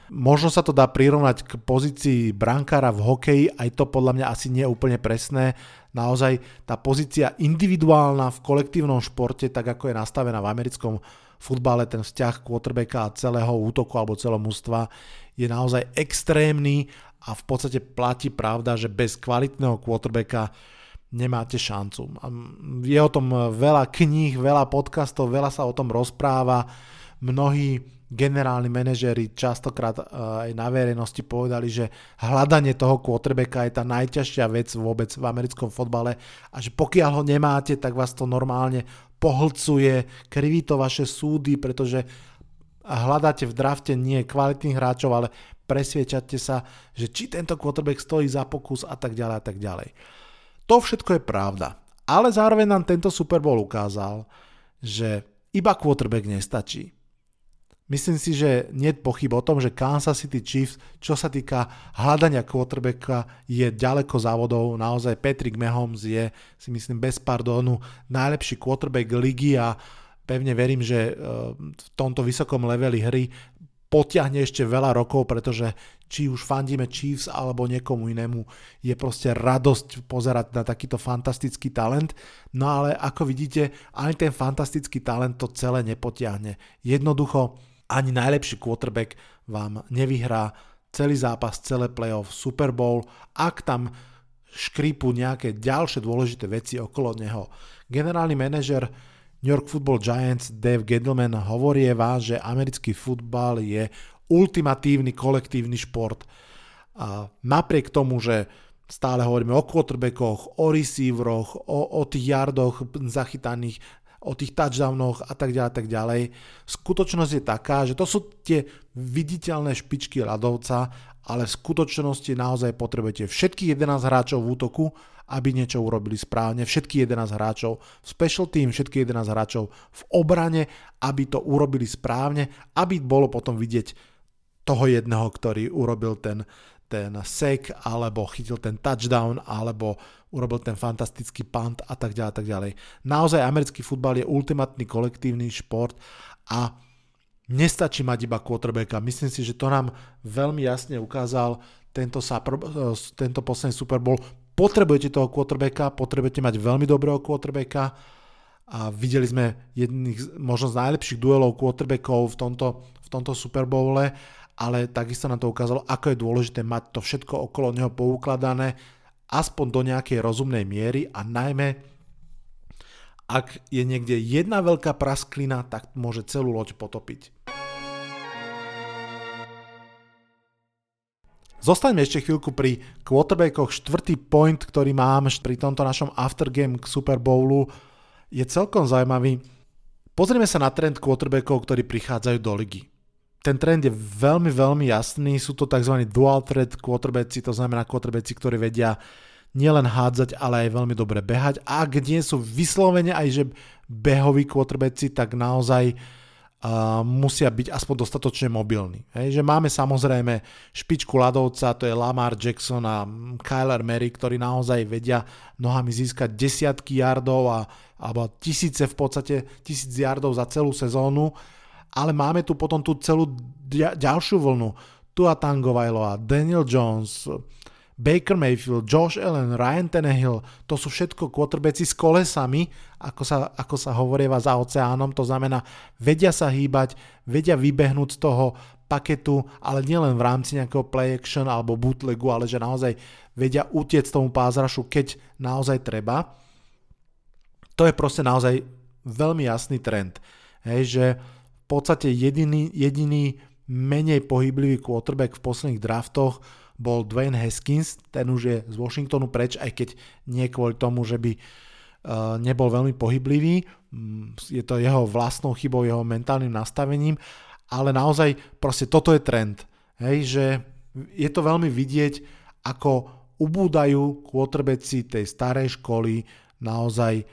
[0.06, 4.54] Možno sa to dá prirovnať k pozícii brankára v hokeji, aj to podľa mňa asi
[4.54, 5.58] nie je úplne presné.
[5.98, 11.02] Naozaj tá pozícia individuálna v kolektívnom športe, tak ako je nastavená v americkom
[11.42, 14.86] futbale, ten vzťah quarterbacka a celého útoku alebo celého mústva
[15.34, 16.86] je naozaj extrémny
[17.26, 20.54] a v podstate platí pravda, že bez kvalitného quarterbacka
[21.10, 22.18] nemáte šancu.
[22.86, 26.66] Je o tom veľa kníh, veľa podcastov, veľa sa o tom rozpráva.
[27.22, 30.04] Mnohí generálni manažéri častokrát eh,
[30.46, 31.90] aj na verejnosti povedali, že
[32.22, 36.14] hľadanie toho quarterbacka je tá najťažšia vec vôbec v americkom fotbale
[36.54, 38.86] a že pokiaľ ho nemáte, tak vás to normálne
[39.18, 42.04] pohlcuje, kriví to vaše súdy, pretože
[42.86, 45.28] hľadáte v drafte nie kvalitných hráčov, ale
[45.66, 46.62] presviečate sa,
[46.94, 49.90] že či tento quarterback stojí za pokus a tak ďalej a tak ďalej.
[50.70, 51.68] To všetko je pravda.
[52.06, 54.22] Ale zároveň nám tento Super Bowl ukázal,
[54.78, 56.94] že iba quarterback nestačí.
[57.86, 61.70] Myslím si, že nie je pochyb o tom, že Kansas City Chiefs, čo sa týka
[61.94, 64.74] hľadania quarterbacka, je ďaleko závodov.
[64.74, 67.78] Naozaj Patrick Mahomes je, si myslím, bez pardónu
[68.10, 69.78] najlepší quarterback ligy a
[70.26, 71.12] pevne verím, že e,
[71.56, 73.24] v tomto vysokom leveli hry
[73.86, 75.70] potiahne ešte veľa rokov, pretože
[76.10, 78.42] či už fandíme Chiefs alebo niekomu inému,
[78.82, 82.14] je proste radosť pozerať na takýto fantastický talent.
[82.54, 86.58] No ale ako vidíte, ani ten fantastický talent to celé nepotiahne.
[86.82, 87.58] Jednoducho
[87.90, 89.14] ani najlepší quarterback
[89.46, 90.50] vám nevyhrá
[90.90, 93.06] celý zápas, celé playoff, Super Bowl,
[93.38, 93.90] ak tam
[94.50, 97.52] škrípu nejaké ďalšie dôležité veci okolo neho.
[97.86, 98.88] Generálny manažer
[99.46, 103.86] New York Football Giants Dave Gettleman hovorieva, že americký futbal je
[104.26, 106.26] ultimatívny kolektívny šport.
[106.98, 108.50] A napriek tomu, že
[108.90, 113.78] stále hovoríme o quarterbackoch, o receiveroch, o, o tých yardoch zachytaných,
[114.26, 116.34] o tých touchdownoch a tak ďalej, tak ďalej.
[116.66, 118.66] Skutočnosť je taká, že to sú tie
[118.98, 120.90] viditeľné špičky ľadovca,
[121.22, 124.90] ale v skutočnosti naozaj potrebujete všetkých 11 hráčov v útoku,
[125.26, 130.70] aby niečo urobili správne, všetkých 11 hráčov v special team, všetkých 11 hráčov v obrane,
[131.02, 132.46] aby to urobili správne,
[132.78, 134.14] aby bolo potom vidieť
[134.66, 136.42] toho jedného, ktorý urobil ten,
[136.90, 139.94] ten sek, alebo chytil ten touchdown, alebo
[140.34, 142.70] urobil ten fantastický punt a tak ďalej, tak ďalej.
[143.06, 145.94] Naozaj americký futbal je ultimátny kolektívny šport
[146.50, 146.74] a
[147.46, 148.98] nestačí mať iba quarterbacka.
[148.98, 149.94] Myslím si, že to nám
[150.26, 151.62] veľmi jasne ukázal
[151.94, 152.18] tento,
[153.14, 154.18] tento posledný Super Bowl.
[154.56, 157.92] Potrebujete toho quarterbacka, potrebujete mať veľmi dobrého quarterbacka
[158.66, 162.66] a videli sme jedných možno z najlepších duelov quarterbackov v tomto,
[163.04, 163.68] v tomto Super
[164.56, 168.72] ale takisto nám to ukázalo, ako je dôležité mať to všetko okolo neho poukladané,
[169.28, 171.76] aspoň do nejakej rozumnej miery a najmä
[173.26, 177.34] ak je niekde jedna veľká prasklina, tak môže celú loď potopiť.
[181.66, 183.74] Zostaňme ešte chvíľku pri quarterbackoch.
[183.74, 187.66] Štvrtý point, ktorý mám pri tomto našom aftergame k Super Bowlu,
[188.30, 189.42] je celkom zaujímavý.
[190.14, 192.82] Pozrieme sa na trend quarterbackov, ktorí prichádzajú do ligy
[193.46, 195.38] ten trend je veľmi, veľmi jasný.
[195.38, 196.02] Sú to tzv.
[196.10, 198.98] dual threat quarterbacki, to znamená quarterbacki, ktorí vedia
[199.54, 201.62] nielen hádzať, ale aj veľmi dobre behať.
[201.62, 203.42] A nie sú vyslovene aj že
[203.86, 205.98] behoví quarterbacki, tak naozaj uh,
[207.04, 209.04] musia byť aspoň dostatočne mobilní.
[209.12, 210.40] Hej, že máme samozrejme
[210.72, 213.06] špičku ľadovca, to je Lamar Jackson a
[213.44, 215.22] Kyler Mary, ktorí naozaj vedia
[215.60, 217.60] nohami získať desiatky yardov a,
[218.00, 221.30] alebo tisíce v podstate, tisíc yardov za celú sezónu
[221.96, 223.32] ale máme tu potom tú celú
[223.96, 224.76] ďalšiu vlnu.
[225.16, 227.24] Tua Tangovailoa, Daniel Jones,
[227.96, 232.68] Baker Mayfield, Josh Allen, Ryan Tannehill, to sú všetko quarterbacki s kolesami,
[233.00, 235.64] ako sa, ako sa hovorieva za oceánom, to znamená,
[235.96, 236.92] vedia sa hýbať,
[237.24, 238.52] vedia vybehnúť z toho
[238.84, 242.92] paketu, ale nielen v rámci nejakého play action alebo bootlegu, ale že naozaj
[243.32, 246.36] vedia utiecť tomu pázrašu, keď naozaj treba.
[247.80, 248.60] To je proste naozaj
[249.08, 250.20] veľmi jasný trend.
[250.68, 256.38] Hej, že v podstate jediný, jediný menej pohyblivý quarterback v posledných draftoch
[256.76, 259.88] bol Dwayne Haskins, ten už je z Washingtonu preč, aj keď
[260.28, 265.88] nie kvôli tomu, že by uh, nebol veľmi pohyblivý, mm, je to jeho vlastnou chybou,
[265.88, 267.16] jeho mentálnym nastavením,
[267.72, 269.64] ale naozaj proste toto je trend,
[269.98, 270.46] hej, že
[271.16, 272.14] je to veľmi vidieť,
[272.64, 276.24] ako ubúdajú quarterbacki tej starej školy,
[276.60, 277.24] naozaj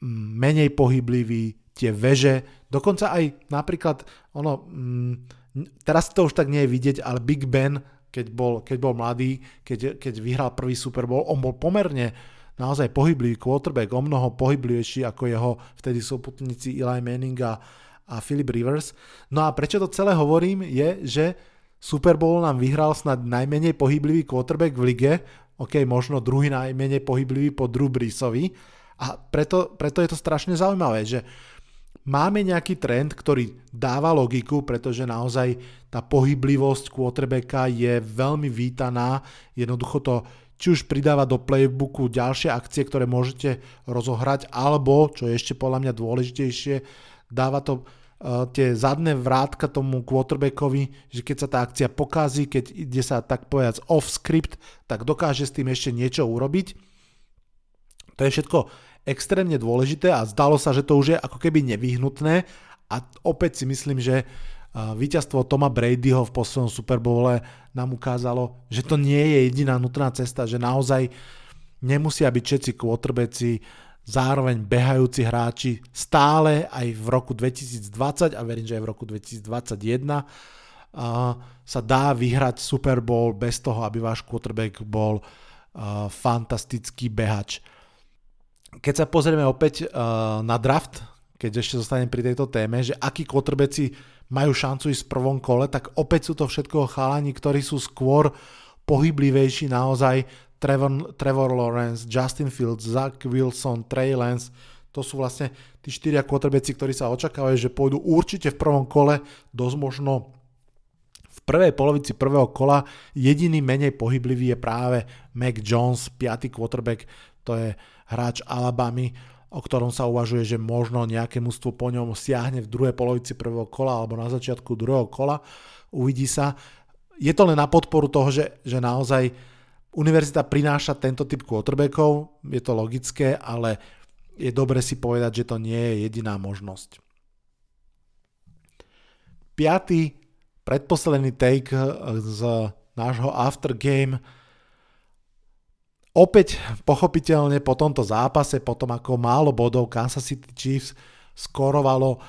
[0.00, 5.14] mm, menej pohybliví, tie veže, dokonca aj napríklad, ono, mm,
[5.82, 7.82] teraz to už tak nie je vidieť, ale Big Ben,
[8.14, 12.14] keď bol, keď bol mladý, keď, keď vyhral prvý Super Bowl, on bol pomerne
[12.54, 17.58] naozaj pohyblivý quarterback, o mnoho pohyblivejší ako jeho vtedy súputníci Eli Manning a,
[18.06, 18.94] a Philip Rivers.
[19.34, 21.24] No a prečo to celé hovorím je, že
[21.82, 25.12] Super Bowl nám vyhral snad najmenej pohyblivý quarterback v lige,
[25.58, 28.54] ok, možno druhý najmenej pohyblivý po Drew Breesovi
[29.02, 31.26] a preto, preto je to strašne zaujímavé, že
[32.04, 35.56] máme nejaký trend, ktorý dáva logiku, pretože naozaj
[35.88, 39.24] tá pohyblivosť quarterbacka je veľmi vítaná,
[39.56, 40.14] jednoducho to
[40.54, 43.58] či už pridáva do playbooku ďalšie akcie, ktoré môžete
[43.90, 46.74] rozohrať, alebo, čo je ešte podľa mňa dôležitejšie,
[47.26, 52.70] dáva to uh, tie zadné vrátka tomu quarterbackovi, že keď sa tá akcia pokazí, keď
[52.70, 56.78] ide sa tak povedať off script, tak dokáže s tým ešte niečo urobiť.
[58.14, 58.58] To je všetko
[59.04, 62.48] extrémne dôležité a zdalo sa, že to už je ako keby nevyhnutné
[62.88, 64.24] a opäť si myslím, že
[64.74, 67.38] víťazstvo Toma Bradyho v poslednom Super Bowle
[67.76, 71.12] nám ukázalo, že to nie je jediná nutná cesta, že naozaj
[71.84, 73.62] nemusia byť všetci quarterbacki
[74.04, 80.26] zároveň behajúci hráči stále aj v roku 2020 a verím, že aj v roku 2021
[81.64, 85.22] sa dá vyhrať Super Bowl bez toho, aby váš quarterback bol
[86.10, 87.64] fantastický behač.
[88.80, 91.02] Keď sa pozrieme opäť uh, na draft,
[91.38, 93.92] keď ešte zostanem pri tejto téme, že akí quarterbacki
[94.32, 98.32] majú šancu ísť v prvom kole, tak opäť sú to všetko chalani, ktorí sú skôr
[98.88, 100.24] pohyblivejší naozaj.
[100.62, 104.48] Trevor, Trevor Lawrence, Justin Fields, Zach Wilson, Trey Lance,
[104.94, 105.50] to sú vlastne
[105.82, 110.32] tí štyria quarterbacki, ktorí sa očakávajú, že pôjdu určite v prvom kole, dosť možno
[111.28, 112.86] v prvej polovici prvého kola.
[113.12, 114.98] Jediný menej pohyblivý je práve
[115.34, 117.04] Mac Jones, piatý quarterback,
[117.42, 117.68] to je
[118.08, 119.12] hráč Alabamy,
[119.54, 123.70] o ktorom sa uvažuje, že možno nejaké mústvo po ňom siahne v druhej polovici prvého
[123.70, 125.38] kola alebo na začiatku druhého kola.
[125.94, 126.58] Uvidí sa.
[127.22, 129.30] Je to len na podporu toho, že, že naozaj
[129.94, 133.78] univerzita prináša tento typ quarterbackov, je to logické, ale
[134.34, 136.98] je dobre si povedať, že to nie je jediná možnosť.
[139.54, 140.18] Piatý,
[140.66, 141.70] predposledný take
[142.18, 142.40] z
[142.98, 144.18] nášho after game
[146.14, 150.94] Opäť pochopiteľne po tomto zápase, potom ako málo bodov Kansas City Chiefs
[151.34, 152.22] skorovalo,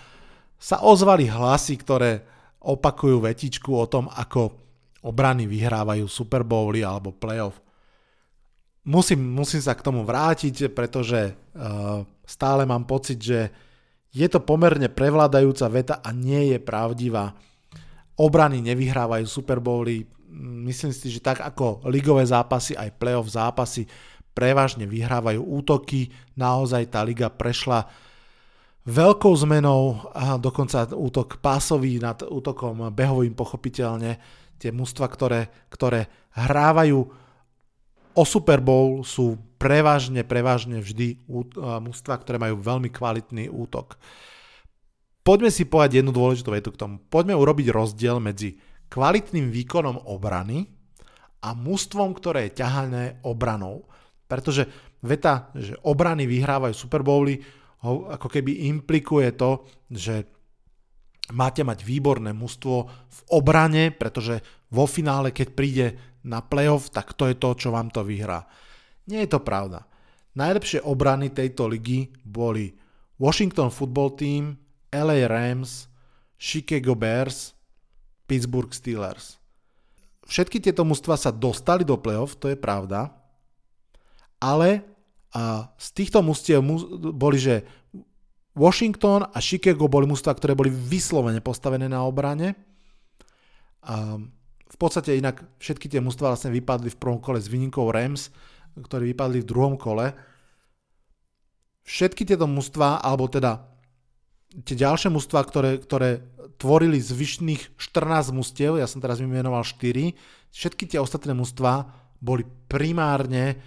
[0.58, 2.26] sa ozvali hlasy, ktoré
[2.65, 4.58] opakujú vetičku o tom, ako
[5.06, 7.62] obrany vyhrávajú Super Bowly alebo playoff.
[8.89, 13.54] Musím, musím sa k tomu vrátiť, pretože uh, stále mám pocit, že
[14.10, 17.38] je to pomerne prevládajúca veta a nie je pravdivá.
[18.17, 20.10] Obrany nevyhrávajú Super Bowly,
[20.67, 23.88] myslím si, že tak ako ligové zápasy, aj playoff zápasy
[24.36, 26.12] prevažne vyhrávajú útoky.
[26.36, 27.88] Naozaj tá liga prešla
[28.84, 34.19] veľkou zmenou a dokonca útok pásový nad útokom behovým pochopiteľne.
[34.60, 37.00] Tie mužstva, ktoré, ktoré hrávajú
[38.15, 44.00] o Super Bowl sú prevažne, prevažne vždy mužstva, ktoré majú veľmi kvalitný útok.
[45.26, 47.02] Poďme si povedať jednu dôležitú vetu k tomu.
[47.10, 50.65] Poďme urobiť rozdiel medzi kvalitným výkonom obrany
[51.45, 53.86] a mústvom, ktoré je ťahané obranou.
[54.26, 54.65] Pretože
[55.06, 57.38] veta, že obrany vyhrávajú Super Bowly,
[57.86, 59.62] ako keby implikuje to,
[59.93, 60.26] že
[61.34, 64.41] máte mať výborné mužstvo v obrane, pretože
[64.74, 65.88] vo finále, keď príde
[66.26, 68.41] na playoff, tak to je to, čo vám to vyhrá.
[69.06, 69.86] Nie je to pravda.
[70.36, 72.74] Najlepšie obrany tejto ligy boli
[73.21, 74.58] Washington Football Team,
[74.89, 75.88] LA Rams,
[76.36, 77.55] Chicago Bears
[78.26, 79.38] Pittsburgh Steelers.
[80.26, 83.14] Všetky tieto mužstva sa dostali do playoff, to je pravda,
[84.42, 84.82] ale
[85.78, 86.64] z týchto mužstiev
[87.14, 87.62] boli, že
[88.56, 92.56] Washington a Chicago boli mužstva, ktoré boli vyslovene postavené na obrane.
[94.66, 98.32] V podstate inak všetky tie mužstva vlastne vypadli v prvom kole s výnimkou Rams,
[98.80, 100.16] ktorí vypadli v druhom kole.
[101.86, 103.62] Všetky tieto mužstva, alebo teda
[104.63, 106.24] tie ďalšie mužstva, ktoré, ktoré
[106.56, 110.15] tvorili zvyšných 14 mustiev, ja som teraz vymenoval 4,
[110.56, 111.91] všetky tie ostatné mužstva
[112.24, 113.60] boli primárne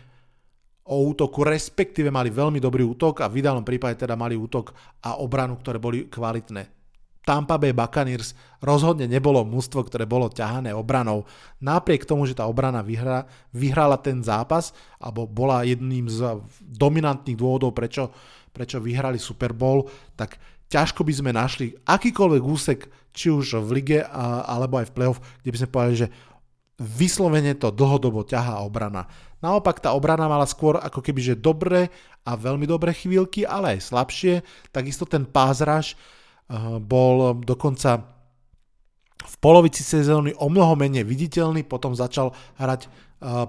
[0.89, 4.73] o útoku, respektíve mali veľmi dobrý útok a v ideálnom prípade teda mali útok
[5.05, 6.79] a obranu, ktoré boli kvalitné.
[7.29, 8.33] Tampa Bay Buccaneers
[8.65, 11.29] rozhodne nebolo mužstvo, ktoré bolo ťahané obranou.
[11.61, 17.77] Napriek tomu, že tá obrana vyhra, vyhrala ten zápas, alebo bola jedným z dominantných dôvodov,
[17.77, 18.09] prečo,
[18.49, 22.81] prečo vyhrali Super Bowl, tak ťažko by sme našli akýkoľvek úsek,
[23.13, 26.09] či už v lige alebo aj v playoff, kde by sme povedali, že
[26.79, 29.11] vyslovene to dlhodobo ťahá obrana.
[29.43, 31.91] Naopak tá obrana mala skôr ako keby, že dobré
[32.23, 34.35] a veľmi dobré chvíľky, ale aj slabšie.
[34.71, 38.15] Takisto ten pázraž eh, bol dokonca
[39.19, 42.87] v polovici sezóny o mnoho menej viditeľný, potom začal hrať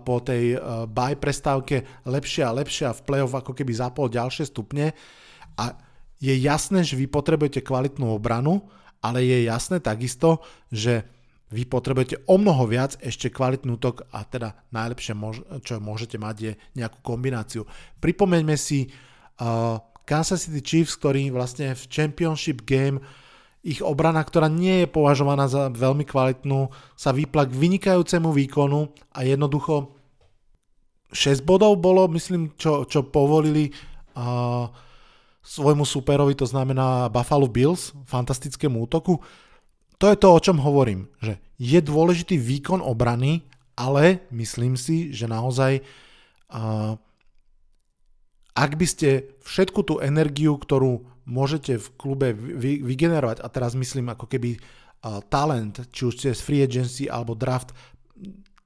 [0.02, 0.58] po tej
[0.90, 4.98] buy prestávke lepšie a lepšie a v play-off ako keby zapol ďalšie stupne
[5.62, 5.66] a
[6.20, 8.68] je jasné, že vy potrebujete kvalitnú obranu,
[9.00, 11.08] ale je jasné takisto, že
[11.50, 15.18] vy potrebujete o mnoho viac ešte kvalitný útok a teda najlepšie,
[15.66, 17.66] čo môžete mať, je nejakú kombináciu.
[17.98, 23.02] Pripomeňme si uh, Kansas City Chiefs, ktorí vlastne v Championship Game
[23.66, 29.26] ich obrana, ktorá nie je považovaná za veľmi kvalitnú, sa vypla k vynikajúcemu výkonu a
[29.26, 30.00] jednoducho
[31.10, 33.74] 6 bodov bolo, myslím, čo, čo povolili
[34.16, 34.70] uh,
[35.50, 39.18] svojmu superovi, to znamená Buffalo Bills, fantastickému útoku.
[39.98, 45.26] To je to, o čom hovorím, že je dôležitý výkon obrany, ale myslím si, že
[45.26, 45.82] naozaj
[46.54, 46.94] uh,
[48.60, 54.12] ak by ste všetku tú energiu, ktorú môžete v klube vy, vygenerovať, a teraz myslím
[54.12, 57.72] ako keby uh, talent, či už cez free agency alebo draft,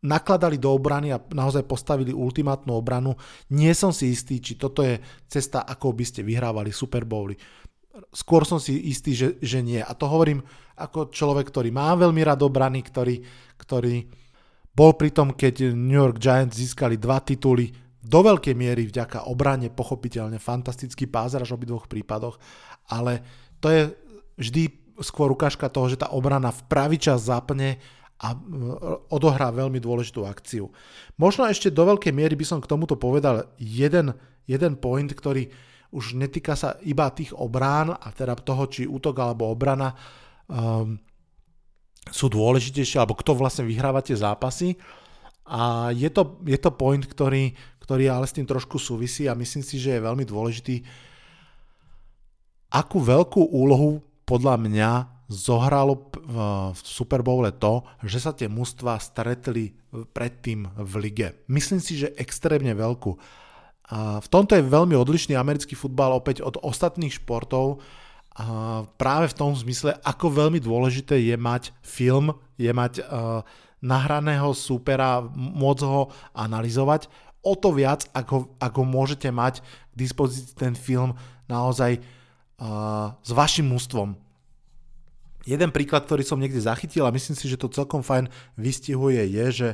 [0.04, 3.16] nakladali do obrany a naozaj postavili ultimátnu obranu,
[3.56, 7.40] nie som si istý, či toto je cesta, ako by ste vyhrávali Super Bowly.
[8.12, 9.80] Skôr som si istý, že, že nie.
[9.80, 10.44] A to hovorím
[10.76, 13.22] ako človek, ktorý má veľmi rád obrany, ktorý,
[13.56, 14.10] ktorý
[14.74, 17.70] bol pri tom, keď New York Giants získali dva tituly
[18.04, 22.36] do veľkej miery vďaka obrane, pochopiteľne fantastický pázraž v obidvoch prípadoch,
[22.92, 23.24] ale
[23.64, 23.82] to je
[24.36, 24.64] vždy
[25.00, 27.80] skôr ukážka toho, že tá obrana v pravý čas zapne
[28.24, 28.32] a
[29.12, 30.72] odohrá veľmi dôležitú akciu.
[31.20, 34.16] Možno ešte do veľkej miery by som k tomuto povedal jeden,
[34.48, 35.52] jeden point, ktorý
[35.92, 39.92] už netýka sa iba tých obrán a teda toho, či útok alebo obrana,
[40.48, 40.96] um,
[42.10, 44.76] sú dôležitejšie, alebo kto vlastne vyhráva tie zápasy.
[45.44, 47.52] A je to, je to point, ktorý,
[47.84, 50.84] ktorý ale s tým trošku súvisí a myslím si, že je veľmi dôležitý.
[52.72, 54.92] Akú veľkú úlohu podľa mňa
[55.34, 56.14] zohralo
[56.70, 61.28] v Super Bowle to, že sa tie mužstva stretli predtým v lige.
[61.50, 63.12] Myslím si, že extrémne veľkú.
[64.22, 67.82] V tomto je veľmi odlišný americký futbal opäť od ostatných športov,
[68.34, 73.46] a práve v tom zmysle, ako veľmi dôležité je mať film, je mať uh,
[73.78, 77.14] nahraného supera, môcť ho analyzovať,
[77.46, 81.14] o to viac, ako, ako môžete mať k dispozícii ten film
[81.46, 84.18] naozaj uh, s vašim mústvom.
[85.44, 89.46] Jeden príklad, ktorý som niekde zachytil a myslím si, že to celkom fajn vystihuje, je,
[89.52, 89.70] že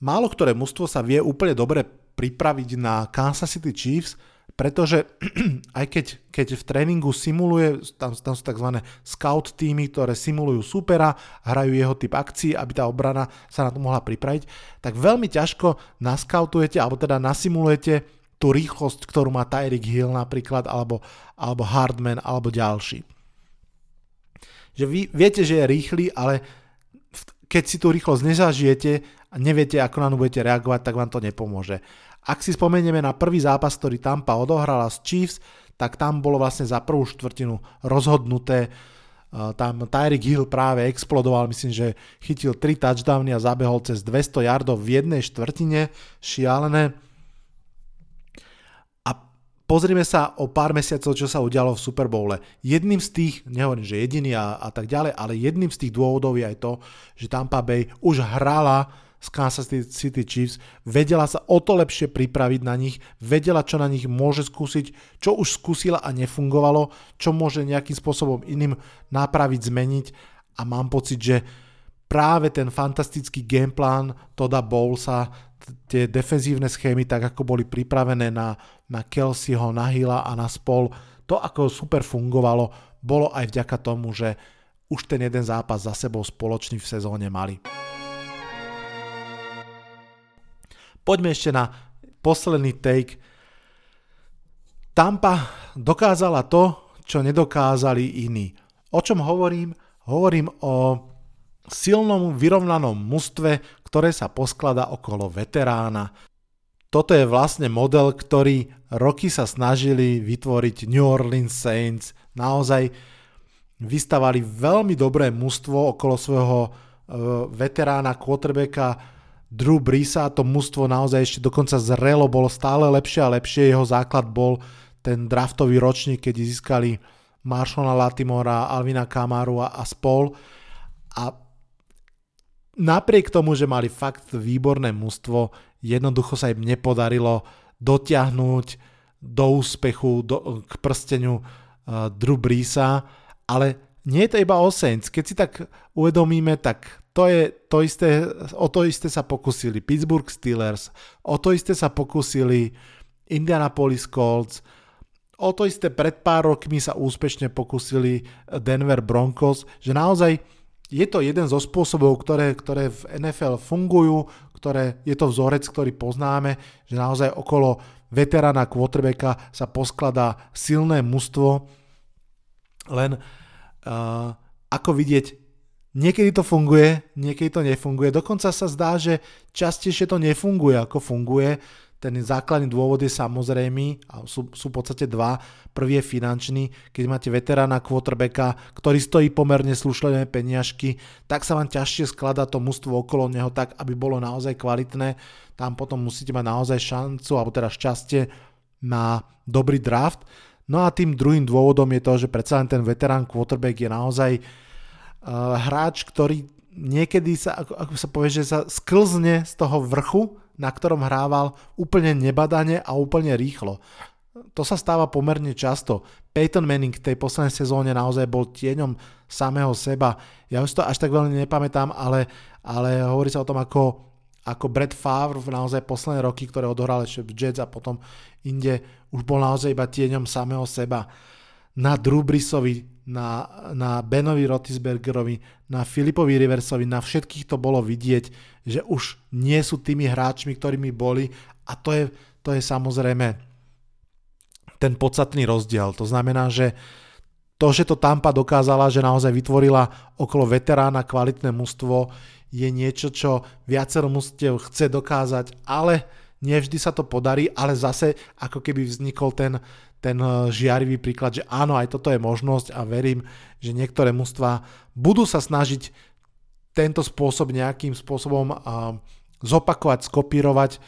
[0.00, 1.84] málo ktoré mužstvo sa vie úplne dobre
[2.20, 4.20] pripraviť na Kansas City Chiefs,
[4.60, 5.08] pretože
[5.80, 8.84] aj keď, keď v tréningu simuluje, tam, tam sú tzv.
[9.00, 11.16] scout týmy, ktoré simulujú supera,
[11.48, 14.44] hrajú jeho typ akcií, aby tá obrana sa na to mohla pripraviť,
[14.84, 18.04] tak veľmi ťažko naskautujete, alebo teda nasimulujete
[18.36, 21.00] tú rýchlosť, ktorú má Tyreek Hill napríklad, alebo,
[21.36, 23.19] alebo Hardman, alebo ďalší.
[24.74, 26.40] Že vy viete, že je rýchly, ale
[27.50, 28.92] keď si tú rýchlosť nezažijete
[29.30, 31.82] a neviete, ako na ňu budete reagovať, tak vám to nepomôže.
[32.22, 35.40] Ak si spomenieme na prvý zápas, ktorý Tampa odohrala s Chiefs,
[35.80, 37.56] tak tam bolo vlastne za prvú štvrtinu
[37.88, 38.68] rozhodnuté.
[39.30, 41.86] Tam Tyreek Hill práve explodoval, myslím, že
[42.20, 45.88] chytil 3 touchdowny a zabehol cez 200 yardov v jednej štvrtine.
[46.20, 46.92] Šialené.
[49.70, 52.42] Pozrime sa o pár mesiacov, čo sa udialo v Super Bowle.
[52.58, 56.34] Jedným z tých, nehovorím, že jediný a, a tak ďalej, ale jedným z tých dôvodov
[56.34, 56.82] je aj to,
[57.14, 58.90] že Tampa Bay už hrala
[59.22, 63.86] z Kansas City Chiefs, vedela sa o to lepšie pripraviť na nich, vedela, čo na
[63.86, 64.90] nich môže skúsiť,
[65.22, 68.74] čo už skúsila a nefungovalo, čo môže nejakým spôsobom iným
[69.14, 70.06] napraviť, zmeniť
[70.58, 71.46] a mám pocit, že
[72.10, 75.30] práve ten fantastický gameplan Toda Bowlesa,
[75.88, 78.54] tie defenzívne schémy, tak ako boli pripravené na,
[78.88, 80.90] na Kelseyho, na Hilla a na Spol,
[81.26, 84.34] to ako super fungovalo, bolo aj vďaka tomu, že
[84.90, 87.62] už ten jeden zápas za sebou spoločný v sezóne mali.
[91.00, 91.70] Poďme ešte na
[92.20, 93.16] posledný take.
[94.92, 98.52] Tampa dokázala to, čo nedokázali iní.
[98.92, 99.72] O čom hovorím?
[100.10, 101.06] Hovorím o
[101.70, 106.14] silnom vyrovnanom mužstve, ktoré sa posklada okolo veterána.
[106.90, 112.14] Toto je vlastne model, ktorý roky sa snažili vytvoriť New Orleans Saints.
[112.38, 112.90] Naozaj
[113.82, 116.70] vystavali veľmi dobré mužstvo okolo svojho uh,
[117.50, 119.18] veterána, quarterbacka
[119.50, 123.74] Drew Breesa to mužstvo naozaj ešte dokonca zrelo, bolo stále lepšie a lepšie.
[123.74, 124.62] Jeho základ bol
[125.02, 127.02] ten draftový ročník, keď získali
[127.42, 130.30] Marshalla Latimora, Alvina Kamaru a, a spol.
[131.18, 131.34] A
[132.78, 135.50] napriek tomu, že mali fakt výborné mužstvo,
[135.80, 137.42] jednoducho sa im nepodarilo
[137.80, 138.66] dotiahnuť
[139.20, 143.04] do úspechu, do, k prsteniu uh, Drew Breesa,
[143.44, 145.12] ale nie je to iba o Saints.
[145.12, 150.24] Keď si tak uvedomíme, tak to je to isté, o to isté sa pokusili Pittsburgh
[150.30, 150.94] Steelers,
[151.26, 152.72] o to isté sa pokusili
[153.28, 154.64] Indianapolis Colts,
[155.40, 158.24] o to isté pred pár rokmi sa úspešne pokusili
[158.60, 160.38] Denver Broncos, že naozaj
[160.90, 165.94] je to jeden zo spôsobov, ktoré, ktoré v NFL fungujú, ktoré, je to vzorec, ktorý
[165.94, 167.80] poznáme, že naozaj okolo
[168.10, 171.64] veterána quarterbacka sa poskladá silné mužstvo,
[172.90, 174.28] len uh,
[174.68, 175.26] ako vidieť,
[175.94, 179.22] niekedy to funguje, niekedy to nefunguje, dokonca sa zdá, že
[179.54, 181.62] častejšie to nefunguje, ako funguje,
[182.00, 185.36] ten základný dôvod je samozrejmý, a sú, sú v podstate dva.
[185.76, 190.96] Prvý je finančný, keď máte veterána quarterbacka, ktorý stojí pomerne slušlené peniažky,
[191.28, 195.20] tak sa vám ťažšie skladá to mužstvo okolo neho tak, aby bolo naozaj kvalitné.
[195.60, 198.32] Tam potom musíte mať naozaj šancu, alebo teda šťastie
[198.80, 200.24] na dobrý draft.
[200.72, 204.32] No a tým druhým dôvodom je to, že predsa len ten veterán quarterback je naozaj
[204.40, 210.40] uh, hráč, ktorý niekedy sa, ako, ako sa povie, že sa sklzne z toho vrchu
[210.60, 213.80] na ktorom hrával úplne nebadane a úplne rýchlo.
[214.52, 216.04] To sa stáva pomerne často.
[216.30, 218.94] Peyton Manning v tej poslednej sezóne naozaj bol tieňom
[219.24, 220.20] samého seba.
[220.52, 222.28] Ja už to až tak veľmi nepamätám, ale,
[222.60, 224.12] ale hovorí sa o tom, ako,
[224.44, 227.98] ako Brett Favre v naozaj posledné roky, ktoré odohral ešte v Jets a potom
[228.44, 231.08] inde, už bol naozaj iba tieňom samého seba.
[231.74, 238.24] Na Drew Brisovi na, na Benovi Rotisbergerovi, na Filipovi Riversovi, na všetkých to bolo vidieť,
[238.62, 241.26] že už nie sú tými hráčmi, ktorými boli
[241.66, 242.04] a to je,
[242.46, 243.34] to je samozrejme
[244.80, 245.92] ten podstatný rozdiel.
[245.98, 246.72] To znamená, že
[247.60, 252.08] to, že to Tampa dokázala, že naozaj vytvorila okolo veterána kvalitné mužstvo,
[252.50, 256.08] je niečo, čo viacero mužstiev chce dokázať, ale
[256.40, 259.60] nevždy sa to podarí, ale zase ako keby vznikol ten,
[260.00, 263.22] ten eh, žiarivý príklad, že áno, aj toto je možnosť a verím,
[263.60, 264.64] že niektoré mužstva
[264.96, 265.92] budú sa snažiť
[266.72, 268.94] tento spôsob nejakým spôsobom uh,
[269.42, 270.78] zopakovať, skopírovať.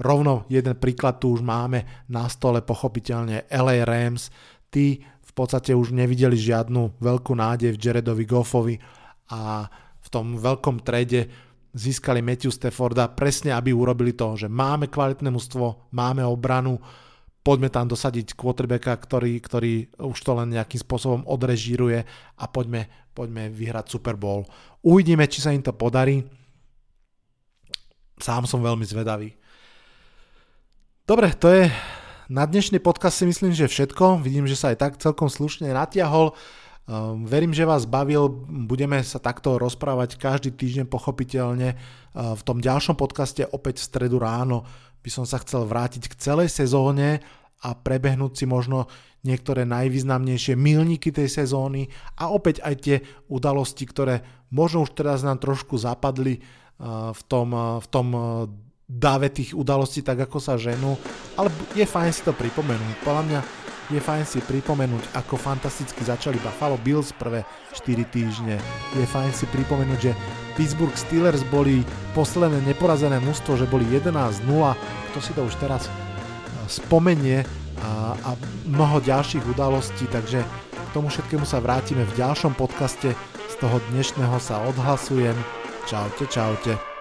[0.00, 4.32] Rovno jeden príklad tu už máme na stole, pochopiteľne LA Rams.
[4.72, 8.76] Tí v podstate už nevideli žiadnu veľkú nádej v Jaredovi Goffovi
[9.28, 9.68] a
[10.00, 11.28] v tom veľkom trade
[11.76, 16.80] získali Matthew Stafforda presne, aby urobili to, že máme kvalitné mužstvo, máme obranu,
[17.46, 22.02] poďme tam dosadiť quarterbacka, ktorý, ktorý už to len nejakým spôsobom odrežíruje
[22.42, 24.42] a poďme, poďme vyhrať Super Bowl.
[24.82, 26.26] Uvidíme, či sa im to podarí.
[28.18, 29.30] Sám som veľmi zvedavý.
[31.06, 31.70] Dobre, to je
[32.26, 34.18] na dnešný podcast si myslím, že všetko.
[34.18, 36.34] Vidím, že sa aj tak celkom slušne natiahol.
[36.86, 38.26] Um, verím, že vás bavil,
[38.66, 41.78] budeme sa takto rozprávať každý týždeň pochopiteľne.
[42.10, 44.66] Uh, v tom ďalšom podcaste opäť v stredu ráno
[45.06, 47.22] by som sa chcel vrátiť k celej sezóne
[47.62, 48.90] a prebehnúť si možno
[49.22, 51.86] niektoré najvýznamnejšie milníky tej sezóny
[52.18, 52.96] a opäť aj tie
[53.30, 56.42] udalosti, ktoré možno už teraz nám trošku zapadli
[57.14, 58.06] v tom, v tom
[58.86, 60.98] dáve tých udalostí tak ako sa ženú,
[61.38, 63.02] ale je fajn si to pripomenúť.
[63.06, 63.40] Podľa mňa
[63.86, 68.58] je fajn si pripomenúť, ako fantasticky začali Buffalo Bills prvé 4 týždne.
[68.98, 70.12] Je fajn si pripomenúť, že
[70.58, 74.42] Pittsburgh Steelers boli posledné neporazené mužstvo, že boli 11-0.
[75.12, 75.90] Kto si to už teraz e,
[76.66, 77.46] spomenie
[77.84, 78.30] a, a
[78.66, 83.14] mnoho ďalších udalostí, takže k tomu všetkému sa vrátime v ďalšom podcaste.
[83.46, 85.36] Z toho dnešného sa odhlasujem.
[85.86, 86.95] Čaute, čaute.